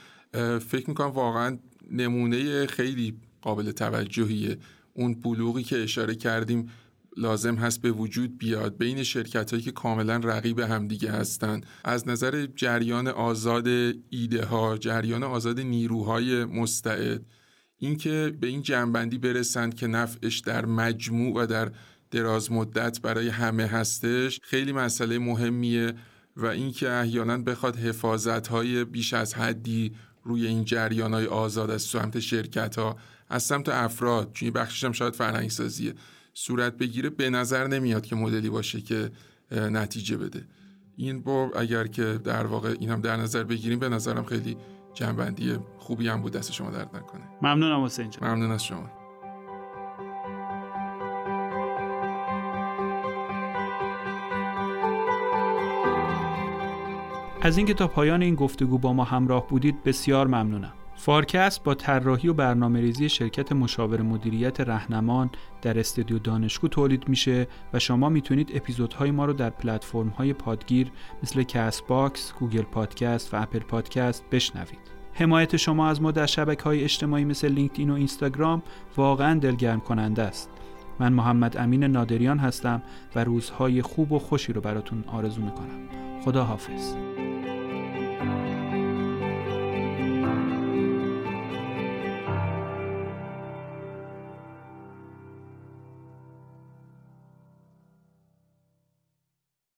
فکر 0.69 0.89
می‌کنم 0.89 1.11
واقعا 1.11 1.59
نمونه 1.91 2.67
خیلی 2.67 3.17
قابل 3.43 3.71
توجهیه. 3.71 4.59
اون 4.95 5.15
بلوغی 5.15 5.63
که 5.63 5.83
اشاره 5.83 6.15
کردیم 6.15 6.71
لازم 7.17 7.55
هست 7.55 7.83
به 7.83 7.91
وجود 7.91 8.39
بیاد. 8.39 8.79
بین 8.79 9.03
شرکت 9.03 9.51
هایی 9.51 9.63
که 9.63 9.73
کاملا 9.73 10.17
رقیب 10.17 10.59
همدیگه 10.59 11.11
هستند 11.11 11.67
از 11.85 12.09
نظر 12.09 12.47
جریان 12.57 13.09
آزاد 13.09 13.69
ایده 14.11 14.45
ها 14.45 14.79
جریان 14.79 15.23
آزاد 15.23 15.61
نیروهای 15.61 16.45
مستعد 16.45 17.27
اینکه 17.79 18.33
به 18.41 18.47
این 18.47 18.63
جنبندی 18.63 19.19
برسند 19.19 19.75
که 19.75 19.87
نفعش 19.87 20.39
در 20.39 20.67
مجموع 20.67 21.43
و 21.43 21.47
در 21.47 21.73
دراز 22.11 22.53
مدت 22.53 23.01
برای 23.01 23.29
همه 23.29 23.67
هستش 23.67 24.41
خیلی 24.43 24.73
مسئله 24.73 25.19
مهمیه 25.19 25.95
و 26.37 26.47
اینکه 26.47 26.91
احیانا 26.91 27.39
بخواد 27.39 27.77
حفاظت 27.77 28.49
های 28.49 28.85
بیش 28.85 29.15
از 29.15 29.35
حدی 29.35 29.93
روی 30.25 30.47
این 30.47 30.65
جریان 30.65 31.15
های 31.15 31.27
آزاد 31.27 31.71
از 31.71 31.83
سمت 31.83 32.21
شرکت 32.21 32.79
ها 32.79 32.97
از 33.29 33.43
سمت 33.43 33.69
افراد 33.69 34.33
چون 34.33 34.51
بخشش 34.51 34.85
هم 34.85 34.93
شاید 34.93 35.15
فرهنگ 35.15 35.51
سازیه 35.51 35.95
صورت 36.35 36.77
بگیره 36.77 37.11
به 37.11 37.31
نظر 37.31 37.67
نمیاد 37.67 38.07
که 38.07 38.17
مدلی 38.17 38.51
باشه 38.51 38.81
که 38.81 39.11
نتیجه 39.51 40.17
بده. 40.17 40.45
این 40.97 41.23
با 41.23 41.51
اگر 41.57 41.87
که 41.87 42.05
در 42.25 42.47
واقع 42.47 42.75
این 42.81 42.91
هم 42.91 43.01
در 43.01 43.17
نظر 43.17 43.45
بگیریم 43.45 43.79
به 43.79 43.89
نظرم 43.89 44.25
خیلی 44.25 44.57
جنبندی 44.95 45.59
خوبی 45.79 46.09
هم 46.09 46.23
بود 46.23 46.33
دست 46.33 46.53
شما 46.53 46.71
درد 46.71 46.97
نکنه. 46.97 47.23
ممنونم 47.43 47.85
حسین 47.85 48.11
ممنون 48.23 48.51
از 48.51 48.65
شما. 48.65 49.00
از 57.43 57.57
اینکه 57.57 57.75
تا 57.75 57.89
پایان 57.89 58.23
این 58.23 58.35
گفتگو 58.35 58.79
با 58.79 58.93
ما 58.93 59.05
همراه 59.05 59.49
بودید 59.49 59.83
بسیار 59.85 60.27
ممنونم. 60.27 60.73
فارکست 60.97 61.65
با 61.65 61.75
طراحی 61.75 62.29
و 62.29 62.35
برنامه 62.35 62.81
ریزی 62.81 63.09
شرکت 63.09 63.53
مشاور 63.53 64.03
مدیریت 64.03 64.61
رهنمان 64.61 65.31
در 65.63 65.79
استودیو 65.79 66.19
دانشگو 66.19 66.69
تولید 66.69 67.09
میشه 67.09 67.49
و 67.73 67.79
شما 67.79 68.09
می‌تونید 68.09 68.53
اپیزودهای 68.55 69.11
ما 69.11 69.25
رو 69.25 69.33
در 69.33 69.51
پلتفرم 69.51 70.09
های 70.09 70.33
پادگیر 70.33 70.93
مثل 71.23 71.43
Castbox، 71.43 72.33
گوگل 72.41 72.63
پادکست 72.63 73.35
و 73.35 73.43
اپل 73.43 73.59
پادکست 73.59 74.25
بشنوید. 74.33 74.79
حمایت 75.13 75.57
شما 75.57 75.89
از 75.89 76.03
ما 76.03 76.11
در 76.11 76.27
شبکه 76.27 76.65
های 76.65 76.85
اجتماعی 76.85 77.25
مثل 77.25 77.49
لینکدین 77.49 77.91
و 77.91 77.95
اینستاگرام 77.95 78.63
واقعا 78.97 79.39
دلگرم 79.39 79.81
کننده 79.81 80.23
است. 80.23 80.51
من 81.01 81.13
محمد 81.13 81.57
امین 81.57 81.85
نادریان 81.85 82.39
هستم 82.39 82.83
و 83.15 83.25
روزهای 83.25 83.83
خوب 83.83 84.13
و 84.13 84.19
خوشی 84.19 84.53
رو 84.53 84.61
براتون 84.61 85.05
آرزو 85.07 85.43
می‌کنم. 85.43 85.89
خدا 86.25 86.45
حافظ. 86.45 86.95